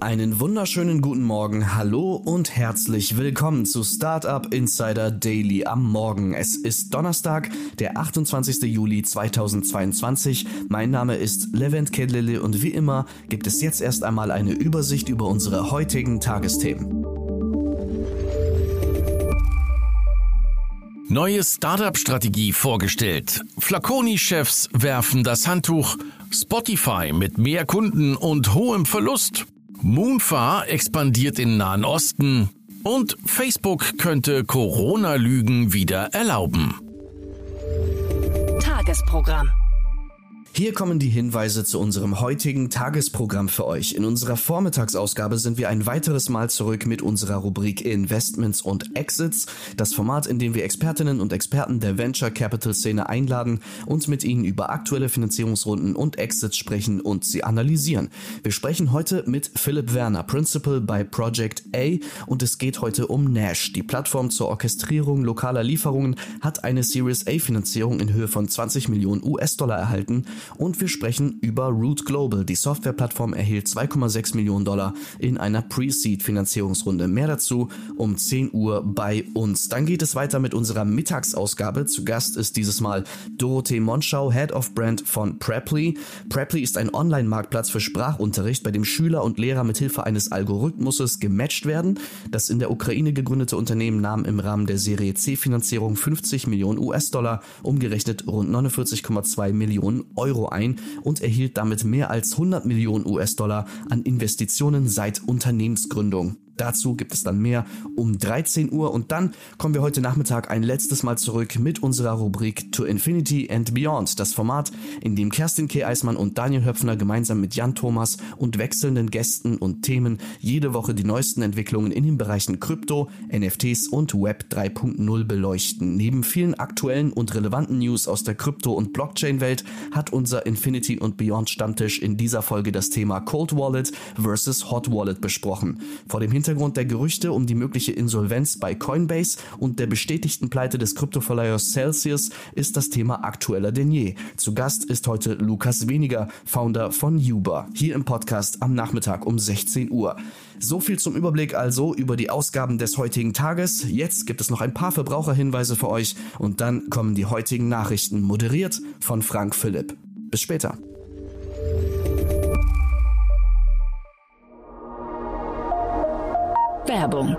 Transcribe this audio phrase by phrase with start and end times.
[0.00, 6.32] Einen wunderschönen guten Morgen, hallo und herzlich willkommen zu Startup Insider Daily am Morgen.
[6.32, 8.62] Es ist Donnerstag, der 28.
[8.62, 10.46] Juli 2022.
[10.70, 15.10] Mein Name ist Levent Kedlele und wie immer gibt es jetzt erst einmal eine Übersicht
[15.10, 17.04] über unsere heutigen Tagesthemen.
[21.10, 23.42] Neue Startup-Strategie vorgestellt.
[23.58, 25.98] Flaconi-Chefs werfen das Handtuch.
[26.30, 29.44] Spotify mit mehr Kunden und hohem Verlust.
[29.82, 32.50] Moonfar expandiert in Nahen Osten
[32.82, 36.74] und Facebook könnte Corona-Lügen wieder erlauben.
[38.60, 39.50] Tagesprogramm.
[40.60, 43.94] Hier kommen die Hinweise zu unserem heutigen Tagesprogramm für euch.
[43.94, 49.46] In unserer Vormittagsausgabe sind wir ein weiteres Mal zurück mit unserer Rubrik Investments und Exits,
[49.78, 54.22] das Format, in dem wir Expertinnen und Experten der Venture Capital Szene einladen und mit
[54.22, 58.10] ihnen über aktuelle Finanzierungsrunden und Exits sprechen und sie analysieren.
[58.42, 63.32] Wir sprechen heute mit Philipp Werner, Principal bei Project A und es geht heute um
[63.32, 63.72] Nash.
[63.72, 68.90] Die Plattform zur Orchestrierung lokaler Lieferungen hat eine Series A Finanzierung in Höhe von 20
[68.90, 72.44] Millionen US-Dollar erhalten und wir sprechen über Root Global.
[72.44, 77.08] Die Softwareplattform erhielt 2,6 Millionen Dollar in einer Pre-Seed-Finanzierungsrunde.
[77.08, 79.68] Mehr dazu um 10 Uhr bei uns.
[79.68, 81.86] Dann geht es weiter mit unserer Mittagsausgabe.
[81.86, 83.04] Zu Gast ist dieses Mal
[83.36, 85.98] Dorothee Monschau, Head of Brand von Preply.
[86.28, 91.20] Preply ist ein Online-Marktplatz für Sprachunterricht, bei dem Schüler und Lehrer mit Hilfe eines Algorithmuses
[91.20, 91.98] gematcht werden.
[92.30, 97.42] Das in der Ukraine gegründete Unternehmen nahm im Rahmen der Serie C-Finanzierung 50 Millionen US-Dollar,
[97.62, 103.66] umgerechnet rund 49,2 Millionen Euro Euro ein und erhielt damit mehr als 100 Millionen US-Dollar
[103.90, 106.36] an Investitionen seit Unternehmensgründung.
[106.60, 107.64] Dazu gibt es dann mehr
[107.96, 112.12] um 13 Uhr und dann kommen wir heute Nachmittag ein letztes Mal zurück mit unserer
[112.12, 114.70] Rubrik To Infinity and Beyond, das Format,
[115.00, 115.84] in dem Kerstin K.
[115.84, 120.94] Eismann und Daniel Höpfner gemeinsam mit Jan Thomas und wechselnden Gästen und Themen jede Woche
[120.94, 125.96] die neuesten Entwicklungen in den Bereichen Krypto, NFTs und Web 3.0 beleuchten.
[125.96, 131.16] Neben vielen aktuellen und relevanten News aus der Krypto- und Blockchain-Welt hat unser Infinity und
[131.16, 135.80] Beyond Stammtisch in dieser Folge das Thema Cold Wallet versus Hot Wallet besprochen.
[136.06, 140.50] Vor dem Hintergrund Hintergrund der Gerüchte um die mögliche Insolvenz bei Coinbase und der bestätigten
[140.50, 144.16] Pleite des Kryptoverleihers Celsius ist das Thema aktueller denn je.
[144.36, 149.38] Zu Gast ist heute Lukas Weniger, Founder von Uber, hier im Podcast am Nachmittag um
[149.38, 150.16] 16 Uhr.
[150.58, 153.84] So viel zum Überblick also über die Ausgaben des heutigen Tages.
[153.88, 158.22] Jetzt gibt es noch ein paar Verbraucherhinweise für euch und dann kommen die heutigen Nachrichten
[158.22, 159.96] moderiert von Frank Philipp.
[160.30, 160.76] Bis später.
[166.90, 167.38] Werbung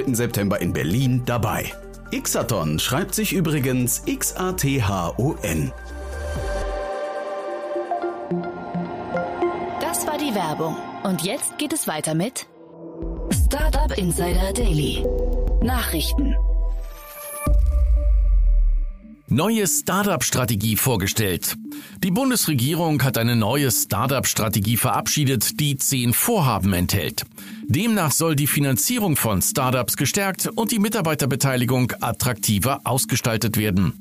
[0.01, 0.13] 3.
[0.15, 1.71] September in Berlin dabei.
[2.11, 5.71] Xathon schreibt sich übrigens X-A-T-H-O-N.
[9.79, 10.75] Das war die Werbung.
[11.03, 12.47] Und jetzt geht es weiter mit
[13.45, 15.05] Startup Insider Daily.
[15.61, 16.35] Nachrichten.
[19.27, 21.55] Neue Startup-Strategie vorgestellt.
[22.03, 27.23] Die Bundesregierung hat eine neue Startup-Strategie verabschiedet, die zehn Vorhaben enthält.
[27.71, 33.93] Demnach soll die Finanzierung von Startups gestärkt und die Mitarbeiterbeteiligung attraktiver ausgestaltet werden.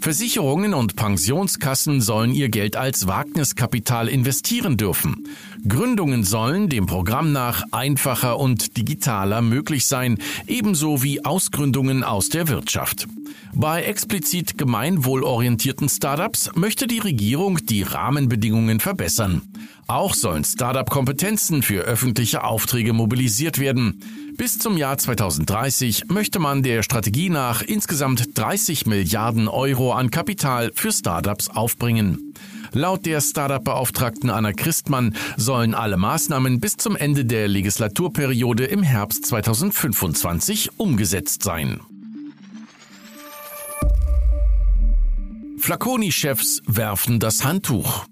[0.00, 5.28] Versicherungen und Pensionskassen sollen ihr Geld als Wagniskapital investieren dürfen.
[5.68, 10.16] Gründungen sollen dem Programm nach einfacher und digitaler möglich sein,
[10.46, 13.08] ebenso wie Ausgründungen aus der Wirtschaft.
[13.52, 19.42] Bei explizit gemeinwohlorientierten Startups möchte die Regierung die Rahmenbedingungen verbessern.
[19.90, 24.04] Auch sollen Startup-Kompetenzen für öffentliche Aufträge mobilisiert werden.
[24.36, 30.72] Bis zum Jahr 2030 möchte man der Strategie nach insgesamt 30 Milliarden Euro an Kapital
[30.74, 32.34] für Startups aufbringen.
[32.72, 39.24] Laut der Startup-Beauftragten Anna Christmann sollen alle Maßnahmen bis zum Ende der Legislaturperiode im Herbst
[39.24, 41.80] 2025 umgesetzt sein.
[45.58, 48.04] Flaconi-Chefs werfen das Handtuch.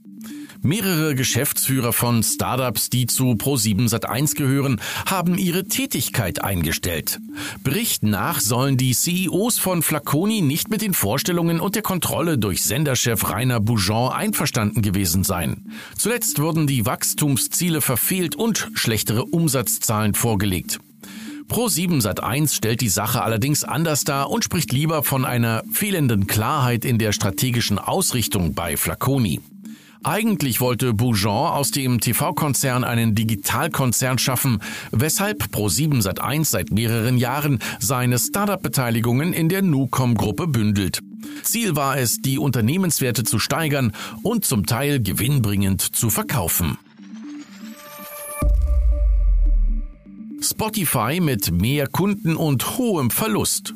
[0.67, 7.21] Mehrere Geschäftsführer von Startups, die zu Pro7 Sat1 gehören, haben ihre Tätigkeit eingestellt.
[7.63, 12.65] Bericht nach sollen die CEOs von Flaconi nicht mit den Vorstellungen und der Kontrolle durch
[12.65, 15.71] Senderchef Rainer Bougeon einverstanden gewesen sein.
[15.97, 20.81] Zuletzt wurden die Wachstumsziele verfehlt und schlechtere Umsatzzahlen vorgelegt.
[21.49, 26.85] Pro7 Sat1 stellt die Sache allerdings anders dar und spricht lieber von einer fehlenden Klarheit
[26.85, 29.41] in der strategischen Ausrichtung bei Flaconi.
[30.07, 34.61] Eigentlich wollte Bougeon aus dem TV-Konzern einen Digitalkonzern schaffen,
[34.93, 41.01] weshalb Pro7 Sat1 seit mehreren Jahren seine Startup-Beteiligungen in der Nucom-Gruppe bündelt.
[41.43, 43.91] Ziel war es, die Unternehmenswerte zu steigern
[44.23, 46.79] und zum Teil gewinnbringend zu verkaufen.
[50.41, 53.75] Spotify mit mehr Kunden und hohem Verlust.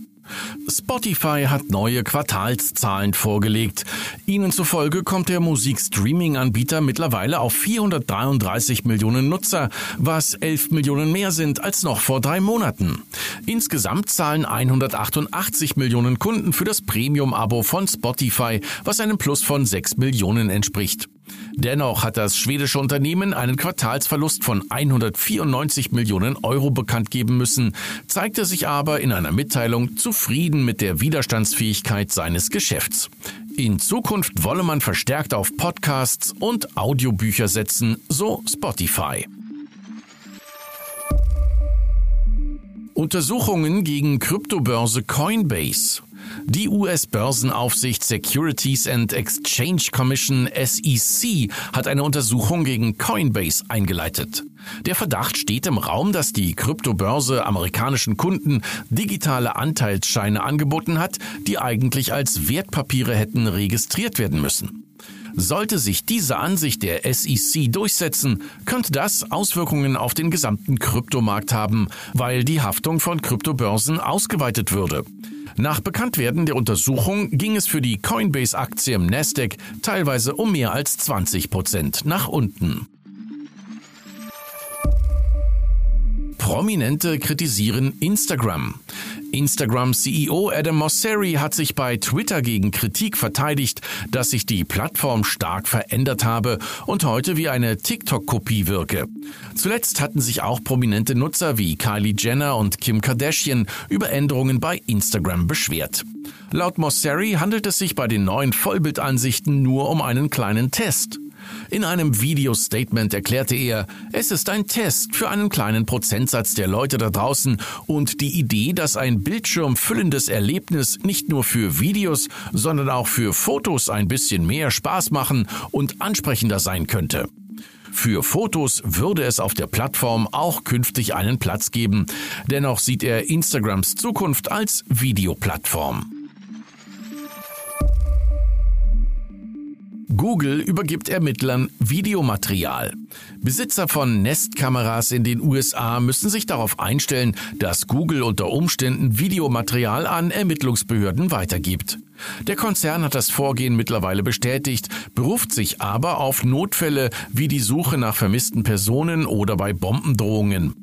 [0.68, 3.84] Spotify hat neue Quartalszahlen vorgelegt.
[4.26, 11.62] Ihnen zufolge kommt der Musikstreaming-Anbieter mittlerweile auf 433 Millionen Nutzer, was 11 Millionen mehr sind
[11.62, 13.02] als noch vor drei Monaten.
[13.46, 19.96] Insgesamt zahlen 188 Millionen Kunden für das Premium-Abo von Spotify, was einem Plus von 6
[19.96, 21.08] Millionen entspricht.
[21.60, 27.76] Dennoch hat das schwedische Unternehmen einen Quartalsverlust von 194 Millionen Euro bekannt geben müssen,
[28.06, 33.10] zeigte sich aber in einer Mitteilung zufrieden mit der Widerstandsfähigkeit seines Geschäfts.
[33.54, 39.26] In Zukunft wolle man verstärkt auf Podcasts und Audiobücher setzen, so Spotify.
[42.94, 46.00] Untersuchungen gegen Kryptobörse Coinbase.
[46.44, 54.44] Die US-Börsenaufsicht Securities and Exchange Commission SEC hat eine Untersuchung gegen Coinbase eingeleitet.
[54.84, 61.58] Der Verdacht steht im Raum, dass die Kryptobörse amerikanischen Kunden digitale Anteilsscheine angeboten hat, die
[61.58, 64.79] eigentlich als Wertpapiere hätten registriert werden müssen.
[65.34, 71.88] Sollte sich diese Ansicht der SEC durchsetzen, könnte das Auswirkungen auf den gesamten Kryptomarkt haben,
[72.14, 75.04] weil die Haftung von Kryptobörsen ausgeweitet würde.
[75.56, 80.96] Nach Bekanntwerden der Untersuchung ging es für die Coinbase-Aktie im Nasdaq teilweise um mehr als
[80.96, 82.86] 20 Prozent nach unten.
[86.38, 88.74] Prominente kritisieren Instagram.
[89.32, 93.80] Instagram-CEO Adam Mosseri hat sich bei Twitter gegen Kritik verteidigt,
[94.10, 99.06] dass sich die Plattform stark verändert habe und heute wie eine TikTok-Kopie wirke.
[99.54, 104.80] Zuletzt hatten sich auch prominente Nutzer wie Kylie Jenner und Kim Kardashian über Änderungen bei
[104.86, 106.04] Instagram beschwert.
[106.52, 111.18] Laut Mosseri handelt es sich bei den neuen Vollbildansichten nur um einen kleinen Test.
[111.70, 116.98] In einem Video-Statement erklärte er, es ist ein Test für einen kleinen Prozentsatz der Leute
[116.98, 123.06] da draußen und die Idee, dass ein bildschirmfüllendes Erlebnis nicht nur für Videos, sondern auch
[123.06, 127.28] für Fotos ein bisschen mehr Spaß machen und ansprechender sein könnte.
[127.92, 132.06] Für Fotos würde es auf der Plattform auch künftig einen Platz geben.
[132.48, 136.19] Dennoch sieht er Instagrams Zukunft als Videoplattform.
[140.20, 142.92] Google übergibt Ermittlern Videomaterial.
[143.40, 150.06] Besitzer von Nest-Kameras in den USA müssen sich darauf einstellen, dass Google unter Umständen Videomaterial
[150.06, 152.00] an Ermittlungsbehörden weitergibt.
[152.46, 157.96] Der Konzern hat das Vorgehen mittlerweile bestätigt, beruft sich aber auf Notfälle wie die Suche
[157.96, 160.74] nach vermissten Personen oder bei Bombendrohungen.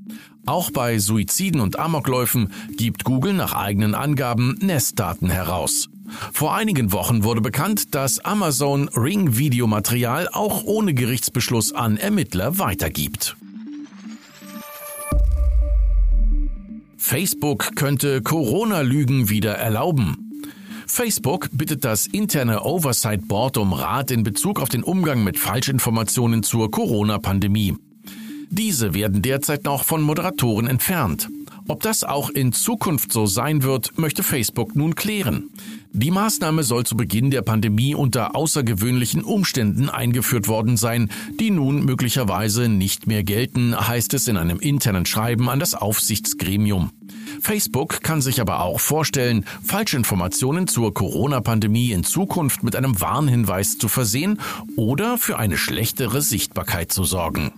[0.47, 5.89] Auch bei Suiziden und Amokläufen gibt Google nach eigenen Angaben Nest-Daten heraus.
[6.33, 13.35] Vor einigen Wochen wurde bekannt, dass Amazon Ring-Videomaterial auch ohne Gerichtsbeschluss an Ermittler weitergibt.
[16.97, 20.27] Facebook könnte Corona-Lügen wieder erlauben.
[20.87, 26.43] Facebook bittet das interne Oversight Board um Rat in Bezug auf den Umgang mit Falschinformationen
[26.43, 27.75] zur Corona-Pandemie.
[28.49, 31.29] Diese werden derzeit noch von Moderatoren entfernt.
[31.67, 35.49] Ob das auch in Zukunft so sein wird, möchte Facebook nun klären.
[35.93, 41.85] Die Maßnahme soll zu Beginn der Pandemie unter außergewöhnlichen Umständen eingeführt worden sein, die nun
[41.85, 46.91] möglicherweise nicht mehr gelten, heißt es in einem internen Schreiben an das Aufsichtsgremium.
[47.41, 53.87] Facebook kann sich aber auch vorstellen, Falschinformationen zur Corona-Pandemie in Zukunft mit einem Warnhinweis zu
[53.87, 54.39] versehen
[54.75, 57.51] oder für eine schlechtere Sichtbarkeit zu sorgen.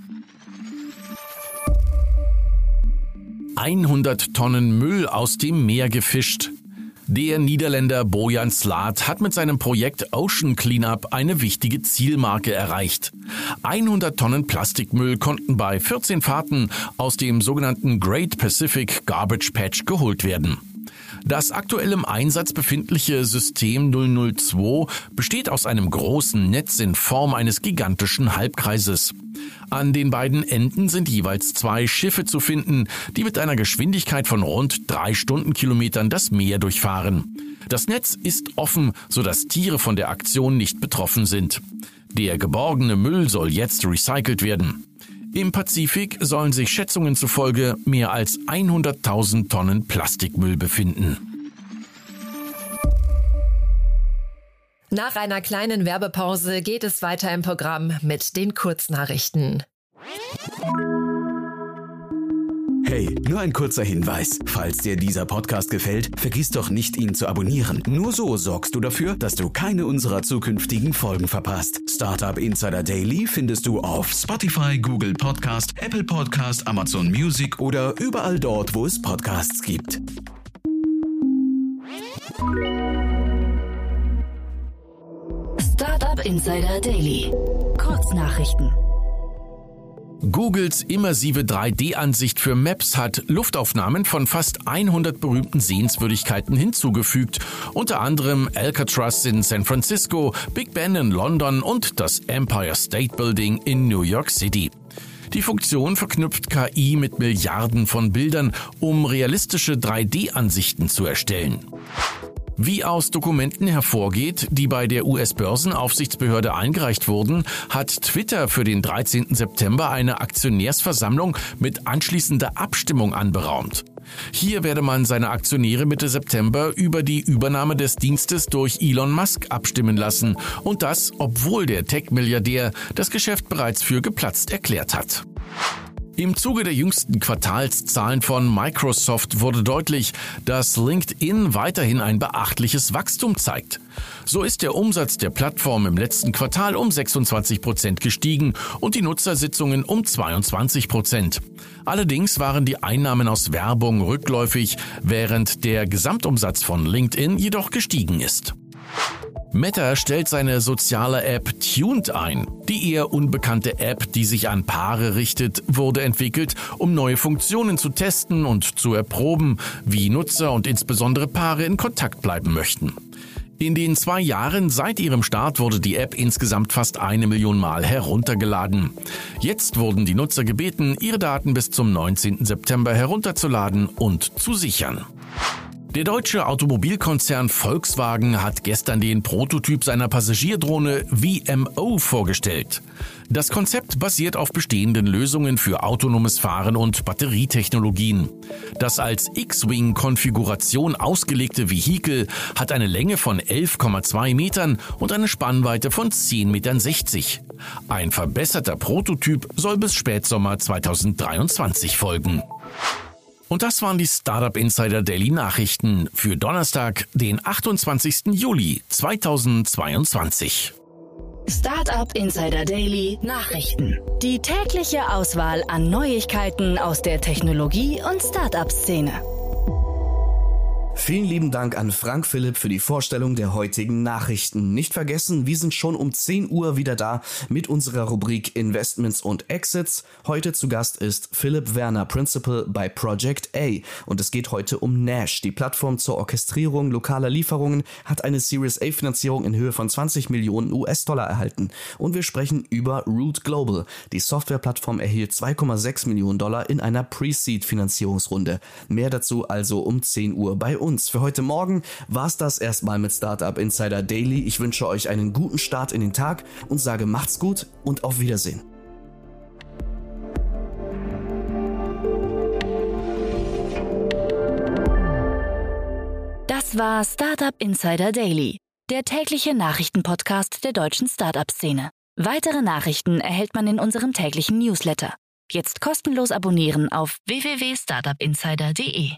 [3.56, 6.52] 100 Tonnen Müll aus dem Meer gefischt.
[7.12, 13.12] Der Niederländer Bojan Slaat hat mit seinem Projekt Ocean Cleanup eine wichtige Zielmarke erreicht.
[13.64, 20.24] 100 Tonnen Plastikmüll konnten bei 14 Fahrten aus dem sogenannten Great Pacific Garbage Patch geholt
[20.24, 20.69] werden.
[21.26, 27.62] Das aktuell im Einsatz befindliche System 002 besteht aus einem großen Netz in Form eines
[27.62, 29.14] gigantischen Halbkreises.
[29.70, 34.44] An den beiden Enden sind jeweils zwei Schiffe zu finden, die mit einer Geschwindigkeit von
[34.44, 37.36] rund drei Stundenkilometern das Meer durchfahren.
[37.68, 41.62] Das Netz ist offen, sodass Tiere von der Aktion nicht betroffen sind.
[42.12, 44.86] Der geborgene Müll soll jetzt recycelt werden.
[45.34, 51.18] Im Pazifik sollen sich Schätzungen zufolge mehr als 100.000 Tonnen Plastikmüll befinden.
[54.90, 59.64] Nach einer kleinen Werbepause geht es weiter im Programm mit den Kurznachrichten.
[62.90, 64.40] Hey, nur ein kurzer Hinweis.
[64.48, 67.84] Falls dir dieser Podcast gefällt, vergiss doch nicht, ihn zu abonnieren.
[67.86, 71.82] Nur so sorgst du dafür, dass du keine unserer zukünftigen Folgen verpasst.
[71.88, 78.40] Startup Insider Daily findest du auf Spotify, Google Podcast, Apple Podcast, Amazon Music oder überall
[78.40, 80.02] dort, wo es Podcasts gibt.
[85.76, 87.32] Startup Insider Daily.
[87.78, 88.72] Kurznachrichten.
[90.22, 97.40] Googles immersive 3D-Ansicht für Maps hat Luftaufnahmen von fast 100 berühmten Sehenswürdigkeiten hinzugefügt,
[97.74, 103.60] unter anderem Alcatraz in San Francisco, Big Ben in London und das Empire State Building
[103.64, 104.72] in New York City.
[105.34, 111.60] Die Funktion verknüpft KI mit Milliarden von Bildern, um realistische 3D-Ansichten zu erstellen.
[112.62, 119.34] Wie aus Dokumenten hervorgeht, die bei der US-Börsenaufsichtsbehörde eingereicht wurden, hat Twitter für den 13.
[119.34, 123.86] September eine Aktionärsversammlung mit anschließender Abstimmung anberaumt.
[124.34, 129.46] Hier werde man seine Aktionäre Mitte September über die Übernahme des Dienstes durch Elon Musk
[129.52, 130.36] abstimmen lassen
[130.66, 135.24] und das, obwohl der Tech-Milliardär das Geschäft bereits für geplatzt erklärt hat.
[136.20, 140.12] Im Zuge der jüngsten Quartalszahlen von Microsoft wurde deutlich,
[140.44, 143.80] dass LinkedIn weiterhin ein beachtliches Wachstum zeigt.
[144.26, 149.02] So ist der Umsatz der Plattform im letzten Quartal um 26 Prozent gestiegen und die
[149.02, 151.40] Nutzersitzungen um 22 Prozent.
[151.86, 158.56] Allerdings waren die Einnahmen aus Werbung rückläufig, während der Gesamtumsatz von LinkedIn jedoch gestiegen ist.
[159.52, 162.46] Meta stellt seine soziale App Tuned ein.
[162.68, 167.90] Die eher unbekannte App, die sich an Paare richtet, wurde entwickelt, um neue Funktionen zu
[167.90, 172.94] testen und zu erproben, wie Nutzer und insbesondere Paare in Kontakt bleiben möchten.
[173.58, 177.84] In den zwei Jahren seit ihrem Start wurde die App insgesamt fast eine Million Mal
[177.84, 178.92] heruntergeladen.
[179.42, 182.46] Jetzt wurden die Nutzer gebeten, ihre Daten bis zum 19.
[182.46, 185.06] September herunterzuladen und zu sichern.
[185.96, 192.84] Der deutsche Automobilkonzern Volkswagen hat gestern den Prototyp seiner Passagierdrohne VMO vorgestellt.
[193.28, 198.30] Das Konzept basiert auf bestehenden Lösungen für autonomes Fahren und Batterietechnologien.
[198.78, 206.12] Das als X-Wing-Konfiguration ausgelegte Vehikel hat eine Länge von 11,2 Metern und eine Spannweite von
[206.12, 206.80] 10,60 Metern.
[207.88, 212.44] Ein verbesserter Prototyp soll bis Spätsommer 2023 folgen.
[213.50, 218.28] Und das waren die Startup Insider Daily Nachrichten für Donnerstag, den 28.
[218.32, 220.74] Juli 2022.
[221.48, 224.00] Startup Insider Daily Nachrichten.
[224.22, 229.39] Die tägliche Auswahl an Neuigkeiten aus der Technologie- und Startup-Szene.
[231.00, 234.76] Vielen lieben Dank an Frank Philipp für die Vorstellung der heutigen Nachrichten.
[234.76, 239.50] Nicht vergessen, wir sind schon um 10 Uhr wieder da mit unserer Rubrik Investments und
[239.50, 240.04] Exits.
[240.28, 243.80] Heute zu Gast ist Philipp Werner, Principal bei Project A.
[244.06, 245.42] Und es geht heute um Nash.
[245.42, 250.30] Die Plattform zur Orchestrierung lokaler Lieferungen hat eine Series A Finanzierung in Höhe von 20
[250.30, 251.70] Millionen US-Dollar erhalten.
[251.98, 253.86] Und wir sprechen über Root Global.
[254.12, 258.60] Die Softwareplattform erhielt 2,6 Millionen Dollar in einer Pre-Seed Finanzierungsrunde.
[258.90, 261.08] Mehr dazu also um 10 Uhr bei uns uns.
[261.08, 264.42] Für heute Morgen war es das erstmal mit Startup Insider Daily.
[264.42, 268.20] Ich wünsche euch einen guten Start in den Tag und sage macht's gut und auf
[268.20, 268.62] Wiedersehen.
[276.48, 278.58] Das war Startup Insider Daily,
[278.90, 281.92] der tägliche Nachrichtenpodcast der deutschen Startup-Szene.
[282.18, 285.14] Weitere Nachrichten erhält man in unserem täglichen Newsletter.
[285.52, 289.14] Jetzt kostenlos abonnieren auf www.startupinsider.de.